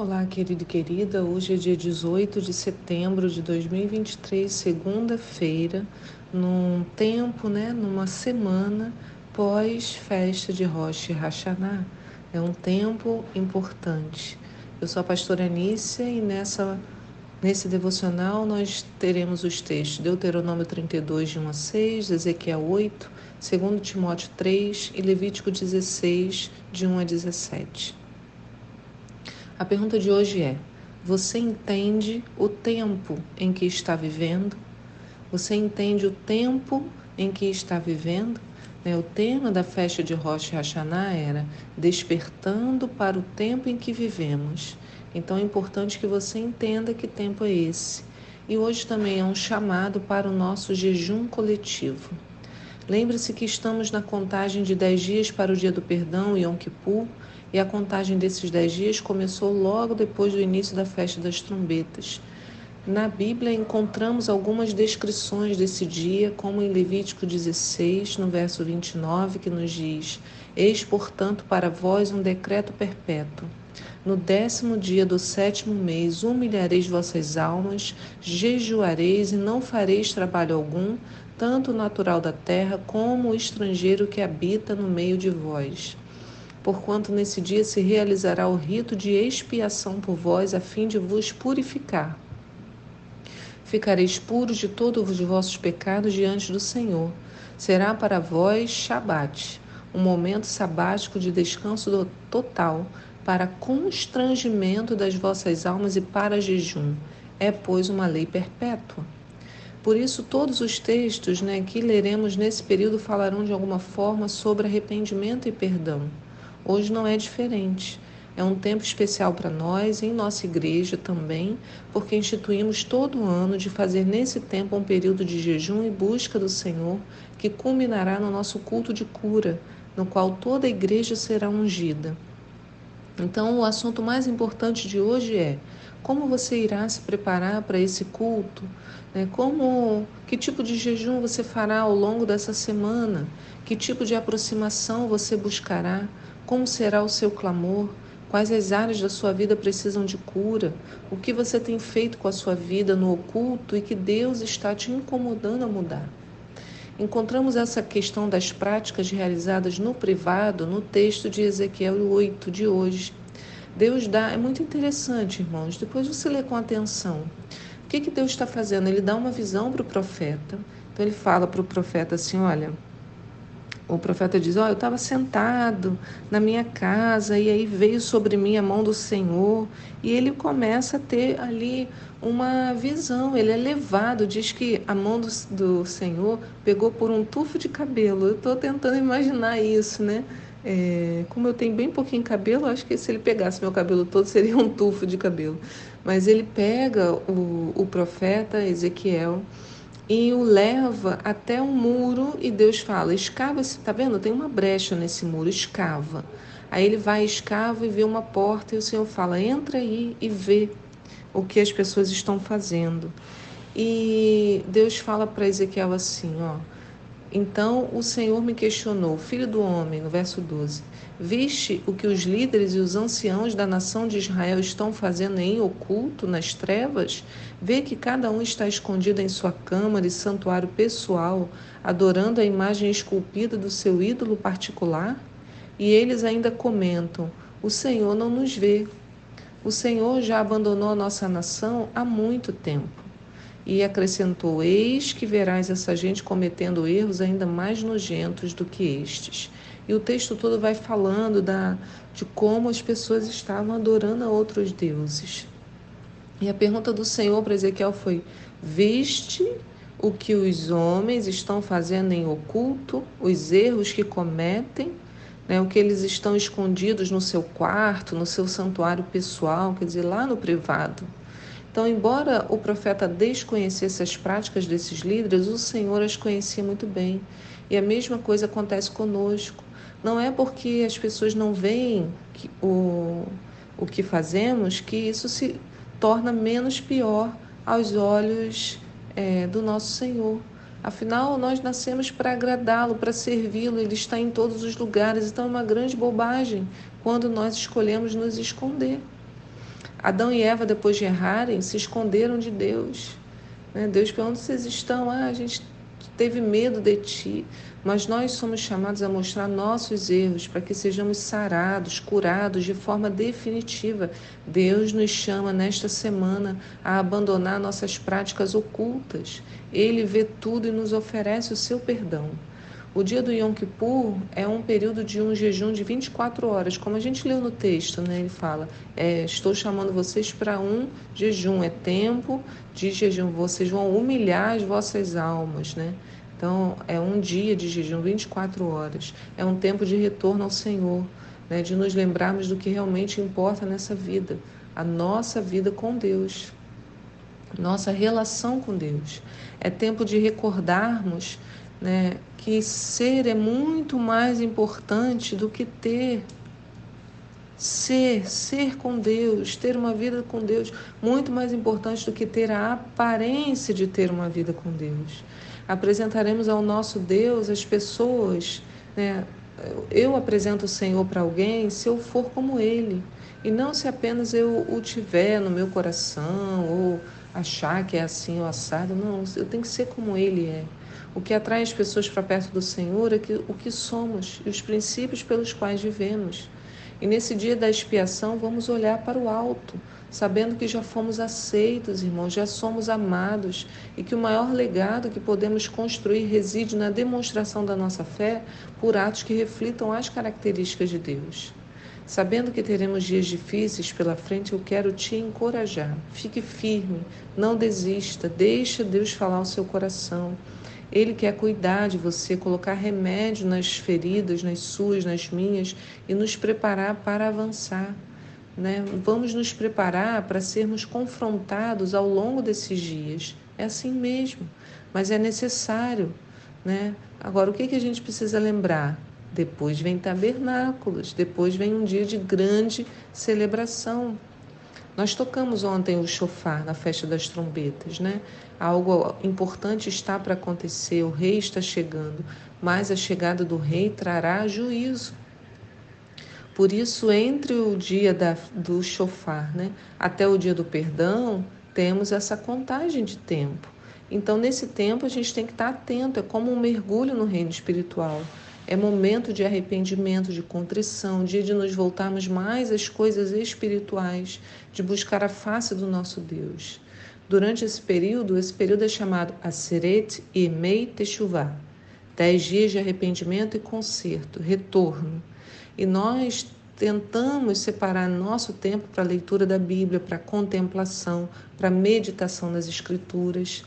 [0.00, 1.24] Olá, querido e querida.
[1.24, 5.84] Hoje é dia 18 de setembro de 2023, segunda-feira,
[6.32, 8.94] num tempo, né, numa semana
[9.32, 11.84] pós festa de Rosh Hashanah.
[12.32, 14.38] É um tempo importante.
[14.80, 16.78] Eu sou a pastora Anícia e nessa
[17.42, 23.10] nesse devocional nós teremos os textos Deuteronômio 32 de 1 a 6, Ezequiel 8,
[23.50, 28.07] 2 Timóteo 3 e Levítico 16 de 1 a 17.
[29.58, 30.56] A pergunta de hoje é:
[31.04, 34.56] você entende o tempo em que está vivendo?
[35.32, 36.86] Você entende o tempo
[37.18, 38.40] em que está vivendo?
[38.84, 41.44] Né, o tema da festa de Rosh Hashanah era
[41.76, 44.78] Despertando para o tempo em que vivemos.
[45.12, 48.04] Então é importante que você entenda que tempo é esse.
[48.48, 52.10] E hoje também é um chamado para o nosso jejum coletivo.
[52.88, 57.06] Lembre-se que estamos na contagem de 10 dias para o dia do perdão, Yom Kippur,
[57.52, 62.20] e a contagem desses dez dias começou logo depois do início da festa das trombetas.
[62.86, 69.50] Na Bíblia encontramos algumas descrições desse dia, como em Levítico 16, no verso 29, que
[69.50, 70.20] nos diz:
[70.56, 73.46] Eis, portanto, para vós um decreto perpétuo.
[74.04, 80.96] No décimo dia do sétimo mês humilhareis vossas almas, jejuareis e não fareis trabalho algum,
[81.36, 85.96] tanto o natural da terra como o estrangeiro que habita no meio de vós
[86.62, 91.32] porquanto nesse dia se realizará o rito de expiação por vós, a fim de vos
[91.32, 92.18] purificar.
[93.64, 97.10] Ficareis puros de todos os vossos pecados diante do Senhor.
[97.56, 99.60] Será para vós Shabat,
[99.94, 102.86] um momento sabático de descanso total,
[103.24, 106.94] para constrangimento das vossas almas e para jejum.
[107.38, 109.04] É, pois, uma lei perpétua.
[109.82, 114.66] Por isso, todos os textos né, que leremos nesse período falarão de alguma forma sobre
[114.66, 116.08] arrependimento e perdão.
[116.68, 117.98] Hoje não é diferente.
[118.36, 121.58] É um tempo especial para nós, em nossa igreja também,
[121.94, 126.46] porque instituímos todo ano de fazer nesse tempo um período de jejum e busca do
[126.46, 126.98] Senhor,
[127.38, 129.58] que culminará no nosso culto de cura,
[129.96, 132.14] no qual toda a igreja será ungida.
[133.18, 135.58] Então, o assunto mais importante de hoje é
[136.02, 138.62] como você irá se preparar para esse culto,
[139.14, 139.26] né?
[139.32, 143.26] como, que tipo de jejum você fará ao longo dessa semana,
[143.64, 146.06] que tipo de aproximação você buscará
[146.48, 147.90] como será o seu clamor?
[148.30, 150.72] Quais as áreas da sua vida precisam de cura?
[151.10, 154.74] O que você tem feito com a sua vida no oculto e que Deus está
[154.74, 156.08] te incomodando a mudar?
[156.98, 163.12] Encontramos essa questão das práticas realizadas no privado no texto de Ezequiel 8 de hoje.
[163.76, 167.24] Deus dá, é muito interessante, irmãos, depois você lê com atenção.
[167.84, 168.88] O que, que Deus está fazendo?
[168.88, 170.58] Ele dá uma visão para o profeta.
[170.94, 172.72] Então ele fala para o profeta assim: olha
[173.88, 175.98] o profeta diz: oh, eu estava sentado
[176.30, 179.66] na minha casa e aí veio sobre mim a mão do Senhor
[180.02, 181.88] e ele começa a ter ali
[182.20, 183.36] uma visão.
[183.36, 187.68] Ele é levado, diz que a mão do, do Senhor pegou por um tufo de
[187.68, 188.26] cabelo.
[188.28, 190.22] Eu estou tentando imaginar isso, né?
[190.64, 194.26] É, como eu tenho bem pouquinho cabelo, acho que se ele pegasse meu cabelo todo
[194.26, 195.58] seria um tufo de cabelo.
[196.04, 199.42] Mas ele pega o, o profeta Ezequiel
[200.08, 204.18] e o leva até um muro e Deus fala: escava, tá vendo?
[204.18, 206.24] Tem uma brecha nesse muro, escava.
[206.70, 210.28] Aí ele vai, escava e vê uma porta e o Senhor fala: entra aí e
[210.28, 210.70] vê
[211.32, 213.12] o que as pessoas estão fazendo.
[213.76, 216.56] E Deus fala para Ezequiel assim: ó.
[217.30, 220.82] Então o Senhor me questionou, filho do homem, no verso 12:
[221.20, 225.60] Viste o que os líderes e os anciãos da nação de Israel estão fazendo em
[225.60, 227.24] oculto, nas trevas?
[227.60, 231.48] Vê que cada um está escondido em sua câmara e santuário pessoal,
[231.82, 235.20] adorando a imagem esculpida do seu ídolo particular?
[235.76, 238.86] E eles ainda comentam: O Senhor não nos vê.
[239.64, 243.02] O Senhor já abandonou a nossa nação há muito tempo.
[243.66, 249.50] E acrescentou: Eis que verás essa gente cometendo erros ainda mais nojentos do que estes.
[249.88, 251.78] E o texto todo vai falando da,
[252.14, 255.48] de como as pessoas estavam adorando a outros deuses.
[256.40, 258.22] E a pergunta do Senhor para Ezequiel foi:
[258.62, 259.50] Viste
[259.98, 264.92] o que os homens estão fazendo em oculto, os erros que cometem,
[265.48, 270.02] né, o que eles estão escondidos no seu quarto, no seu santuário pessoal, quer dizer,
[270.02, 271.04] lá no privado.
[271.70, 277.20] Então, embora o profeta desconhecesse as práticas desses líderes, o Senhor as conhecia muito bem.
[277.70, 279.62] E a mesma coisa acontece conosco.
[280.02, 282.08] Não é porque as pessoas não veem
[282.62, 283.24] o,
[283.76, 285.60] o que fazemos que isso se
[285.98, 287.32] torna menos pior
[287.66, 288.78] aos olhos
[289.16, 290.40] é, do nosso Senhor.
[290.82, 295.28] Afinal, nós nascemos para agradá-lo, para servi-lo, ele está em todos os lugares.
[295.28, 296.68] Então, é uma grande bobagem
[297.02, 299.00] quando nós escolhemos nos esconder.
[300.00, 303.16] Adão e Eva, depois de errarem, se esconderam de Deus.
[303.74, 303.88] Né?
[303.88, 305.10] Deus pergunta onde vocês estão.
[305.10, 305.62] Ah, a gente
[306.18, 307.46] teve medo de ti.
[307.84, 313.08] Mas nós somos chamados a mostrar nossos erros para que sejamos sarados, curados de forma
[313.08, 314.10] definitiva.
[314.46, 319.42] Deus nos chama nesta semana a abandonar nossas práticas ocultas.
[319.72, 322.30] Ele vê tudo e nos oferece o seu perdão.
[322.94, 326.96] O dia do Yom Kippur é um período de um jejum de 24 horas, como
[326.96, 328.20] a gente leu no texto, né?
[328.20, 332.42] Ele fala: é, Estou chamando vocês para um jejum, é tempo
[332.74, 335.92] de jejum, vocês vão humilhar as vossas almas, né?
[336.36, 339.12] Então, é um dia de jejum, 24 horas.
[339.36, 341.04] É um tempo de retorno ao Senhor,
[341.50, 341.62] né?
[341.62, 344.38] de nos lembrarmos do que realmente importa nessa vida,
[344.74, 346.52] a nossa vida com Deus,
[347.58, 349.20] nossa relação com Deus.
[349.60, 351.40] É tempo de recordarmos
[351.80, 356.24] né, que ser é muito mais importante do que ter.
[357.56, 360.72] Ser, ser com Deus, ter uma vida com Deus,
[361.02, 365.24] muito mais importante do que ter a aparência de ter uma vida com Deus
[365.68, 368.62] apresentaremos ao nosso Deus as pessoas.
[368.96, 369.24] Né?
[369.90, 373.04] Eu apresento o Senhor para alguém se eu for como Ele,
[373.44, 377.00] e não se apenas eu o tiver no meu coração ou
[377.34, 378.94] achar que é assim ou assado.
[378.94, 380.64] Não, eu tenho que ser como Ele é.
[381.14, 384.48] O que atrai as pessoas para perto do Senhor é que, o que somos e
[384.48, 386.48] os princípios pelos quais vivemos.
[387.00, 389.78] E nesse dia da expiação, vamos olhar para o alto
[390.10, 393.66] sabendo que já fomos aceitos, irmãos, já somos amados
[393.96, 398.42] e que o maior legado que podemos construir reside na demonstração da nossa fé
[398.80, 401.52] por atos que reflitam as características de Deus.
[402.06, 405.94] Sabendo que teremos dias difíceis pela frente, eu quero te encorajar.
[406.10, 407.02] Fique firme,
[407.36, 410.34] não desista, deixa Deus falar o seu coração.
[410.90, 415.76] Ele quer cuidar de você, colocar remédio nas feridas, nas suas, nas minhas
[416.08, 417.94] e nos preparar para avançar.
[418.56, 418.84] Né?
[419.04, 423.36] Vamos nos preparar para sermos confrontados ao longo desses dias.
[423.56, 424.48] É assim mesmo,
[424.92, 426.14] mas é necessário.
[426.64, 426.94] Né?
[427.20, 428.98] Agora, o que, que a gente precisa lembrar?
[429.32, 434.18] Depois vem tabernáculos, depois vem um dia de grande celebração.
[434.98, 438.20] Nós tocamos ontem o chofar na festa das trombetas, né?
[438.58, 442.24] Algo importante está para acontecer, o rei está chegando,
[442.60, 445.14] mas a chegada do rei trará juízo.
[446.52, 452.10] Por isso, entre o dia da, do chofar né, até o dia do perdão, temos
[452.10, 453.68] essa contagem de tempo.
[454.10, 457.50] Então, nesse tempo, a gente tem que estar atento, é como um mergulho no reino
[457.50, 458.20] espiritual.
[458.70, 464.42] É momento de arrependimento, de contrição, dia de nos voltarmos mais às coisas espirituais,
[464.74, 466.78] de buscar a face do nosso Deus.
[467.30, 471.56] Durante esse período, esse período é chamado Aseret e Mei Teshuvah,
[472.14, 475.22] dez dias de arrependimento e conserto, retorno.
[475.78, 481.26] E nós tentamos separar nosso tempo para a leitura da Bíblia, para a contemplação,
[481.56, 483.64] para a meditação nas Escrituras.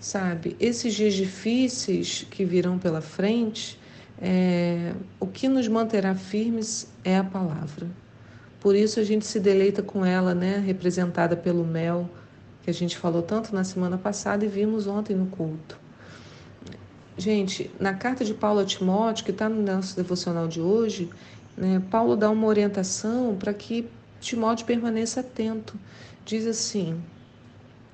[0.00, 3.78] Sabe, esses dias difíceis que virão pela frente,
[4.20, 7.88] é, o que nos manterá firmes é a palavra.
[8.60, 12.08] Por isso a gente se deleita com ela, né, representada pelo mel,
[12.62, 15.78] que a gente falou tanto na semana passada e vimos ontem no culto.
[17.16, 21.08] Gente, na carta de Paulo a Timóteo, que está no nosso devocional de hoje,
[21.56, 23.88] né, Paulo dá uma orientação para que
[24.20, 25.78] Timóteo permaneça atento.
[26.24, 27.00] Diz assim,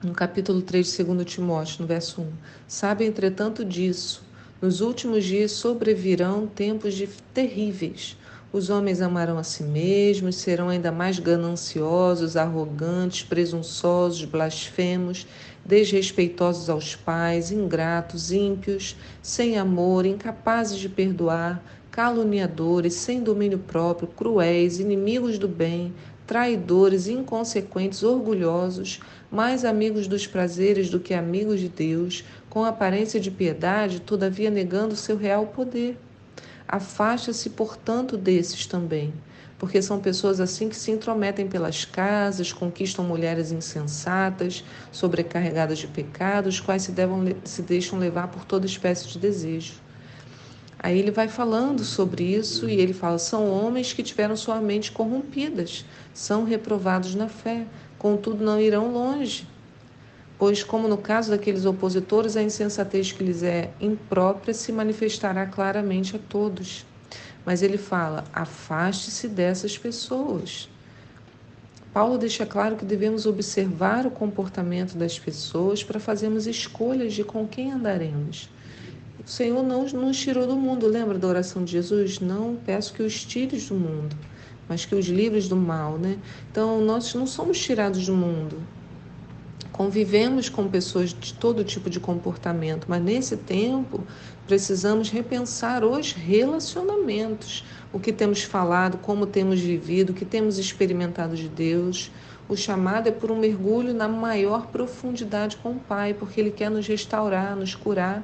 [0.03, 2.33] no capítulo 3 de 2 Timóteo, no verso 1:
[2.67, 4.25] Sabe, entretanto, disso,
[4.63, 8.17] nos últimos dias sobrevirão tempos de terríveis.
[8.53, 15.27] Os homens amarão a si mesmos, serão ainda mais gananciosos, arrogantes, presunçosos, blasfemos
[15.65, 24.81] desrespeitosos aos pais, ingratos, ímpios, sem amor, incapazes de perdoar, caluniadores, sem domínio próprio, cruéis,
[24.81, 25.93] inimigos do bem,
[26.27, 29.01] traidores, inconsequentes, orgulhosos,
[29.31, 34.95] mais amigos dos prazeres do que amigos de Deus, com aparência de piedade, todavia negando
[34.95, 35.99] seu real poder.
[36.69, 39.11] Afasta-se, portanto, desses também
[39.59, 46.59] porque são pessoas assim que se intrometem pelas casas, conquistam mulheres insensatas, sobrecarregadas de pecados,
[46.59, 49.75] quais se, devam, se deixam levar por toda espécie de desejo.
[50.81, 54.91] Aí ele vai falando sobre isso e ele fala: são homens que tiveram sua mente
[54.91, 57.65] corrompidas, são reprovados na fé,
[57.97, 59.47] contudo não irão longe.
[60.45, 66.17] Pois, como no caso daqueles opositores, a insensatez que lhes é imprópria se manifestará claramente
[66.17, 66.85] a todos.
[67.47, 70.69] Mas ele fala: afaste-se dessas pessoas.
[71.95, 77.47] Paulo deixa claro que devemos observar o comportamento das pessoas para fazermos escolhas de com
[77.47, 78.51] quem andaremos.
[79.25, 82.19] O Senhor não nos tirou do mundo, lembra da oração de Jesus?
[82.19, 84.17] Não peço que os tires do mundo,
[84.69, 86.19] mas que os livres do mal, né?
[86.51, 88.61] Então, nós não somos tirados do mundo.
[89.73, 94.05] Convivemos com pessoas de todo tipo de comportamento, mas nesse tempo
[94.47, 101.35] precisamos repensar os relacionamentos, o que temos falado, como temos vivido, o que temos experimentado
[101.35, 102.11] de Deus.
[102.47, 106.71] O chamado é por um mergulho na maior profundidade com o Pai, porque Ele quer
[106.71, 108.23] nos restaurar, nos curar.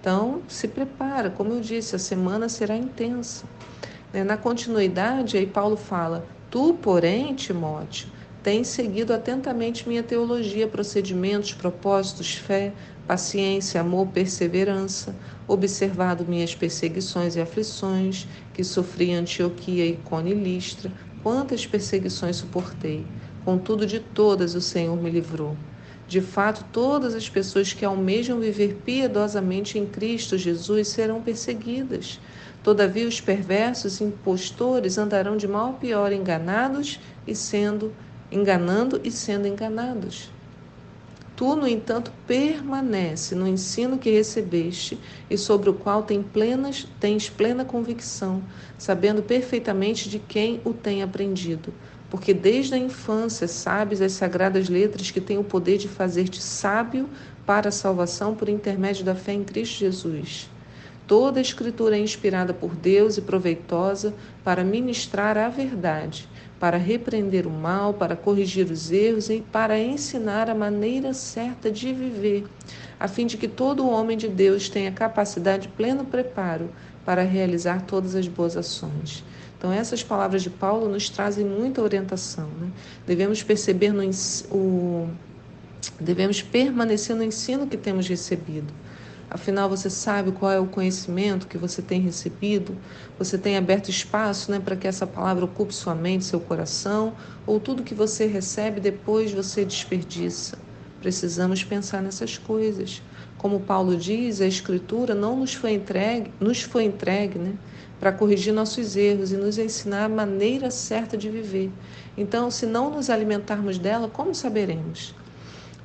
[0.00, 3.44] Então, se prepara, como eu disse, a semana será intensa.
[4.14, 8.08] Né, na continuidade, aí Paulo fala: Tu, porém, Timóteo,
[8.46, 12.72] tens seguido atentamente minha teologia, procedimentos, propósitos, fé,
[13.04, 15.16] paciência, amor, perseverança,
[15.48, 20.92] observado minhas perseguições e aflições, que sofri em Antioquia, Icônia e Listra,
[21.24, 23.04] quantas perseguições suportei.
[23.44, 25.56] Contudo, de todas o Senhor me livrou.
[26.06, 32.20] De fato, todas as pessoas que almejam viver piedosamente em Cristo Jesus serão perseguidas.
[32.62, 37.92] Todavia, os perversos impostores andarão de mal a pior, enganados e sendo
[38.30, 40.30] enganando e sendo enganados.
[41.36, 47.28] Tu, no entanto, permanece no ensino que recebeste e sobre o qual tem plenas, tens
[47.28, 48.42] plena convicção,
[48.78, 51.74] sabendo perfeitamente de quem o tem aprendido.
[52.08, 57.06] Porque desde a infância sabes as sagradas letras que têm o poder de fazer-te sábio
[57.44, 60.48] para a salvação por intermédio da fé em Cristo Jesus.
[61.06, 66.26] Toda a Escritura é inspirada por Deus e proveitosa para ministrar a verdade
[66.58, 71.92] para repreender o mal, para corrigir os erros e para ensinar a maneira certa de
[71.92, 72.44] viver,
[72.98, 76.70] a fim de que todo homem de Deus tenha capacidade, pleno preparo
[77.04, 79.22] para realizar todas as boas ações.
[79.58, 82.48] Então, essas palavras de Paulo nos trazem muita orientação.
[82.60, 82.68] Né?
[83.06, 84.02] Devemos perceber no
[84.50, 85.08] o,
[86.00, 88.72] devemos permanecer no ensino que temos recebido
[89.36, 92.74] Afinal, você sabe qual é o conhecimento que você tem recebido?
[93.18, 97.12] Você tem aberto espaço né, para que essa palavra ocupe sua mente, seu coração?
[97.46, 100.56] Ou tudo que você recebe depois você desperdiça?
[101.02, 103.02] Precisamos pensar nessas coisas.
[103.36, 107.56] Como Paulo diz, a Escritura não nos foi entregue, nos foi entregue né,
[108.00, 111.70] para corrigir nossos erros e nos ensinar a maneira certa de viver.
[112.16, 115.14] Então, se não nos alimentarmos dela, como saberemos?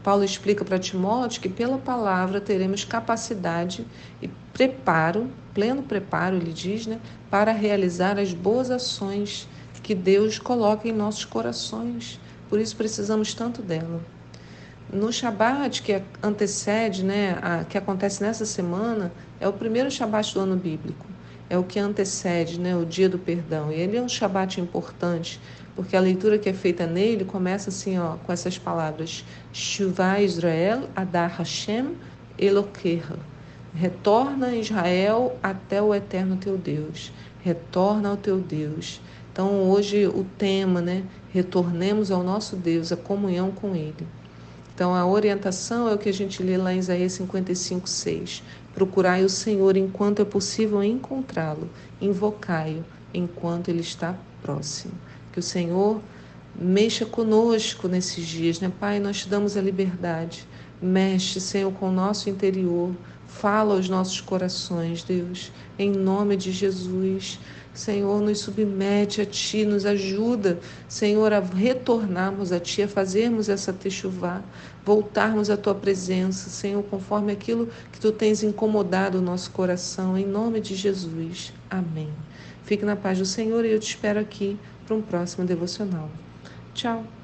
[0.03, 3.85] Paulo explica para Timóteo que pela palavra teremos capacidade
[4.21, 9.47] e preparo, pleno preparo, ele diz, né, para realizar as boas ações
[9.81, 12.19] que Deus coloca em nossos corações.
[12.49, 14.01] Por isso precisamos tanto dela.
[14.91, 20.41] No Shabat que antecede, né, a, que acontece nessa semana, é o primeiro Shabat do
[20.41, 21.05] ano bíblico.
[21.49, 23.71] É o que antecede, né, o dia do perdão.
[23.71, 25.39] E ele é um Shabat importante
[25.75, 29.23] porque a leitura que é feita nele começa assim, ó, com essas palavras:
[29.53, 31.95] Shuvah Israel Adar Hashem
[32.37, 33.17] Elokeha.
[33.73, 37.11] Retorna Israel até o eterno teu Deus.
[37.41, 38.99] Retorna ao teu Deus.
[39.31, 41.03] Então hoje o tema, né?
[41.31, 44.05] Retornemos ao nosso Deus, a comunhão com Ele.
[44.75, 48.43] Então a orientação é o que a gente lê lá em Isaías 55, 6.
[48.73, 51.69] Procurai o Senhor enquanto é possível encontrá-lo,
[52.01, 54.93] invocai-o enquanto ele está próximo.
[55.31, 56.01] Que o Senhor
[56.55, 58.71] mexa conosco nesses dias, né?
[58.79, 60.45] Pai, nós te damos a liberdade.
[60.81, 62.91] Mexe, Senhor, com o nosso interior.
[63.27, 67.39] Fala aos nossos corações, Deus, em nome de Jesus.
[67.73, 70.59] Senhor, nos submete a Ti, nos ajuda,
[70.89, 74.41] Senhor, a retornarmos a Ti, a fazermos essa techuvá,
[74.85, 80.25] voltarmos à Tua presença, Senhor, conforme aquilo que Tu tens incomodado o nosso coração, em
[80.25, 81.53] nome de Jesus.
[81.69, 82.09] Amém.
[82.63, 86.09] Fique na paz do Senhor e eu te espero aqui para um próximo devocional.
[86.73, 87.20] Tchau!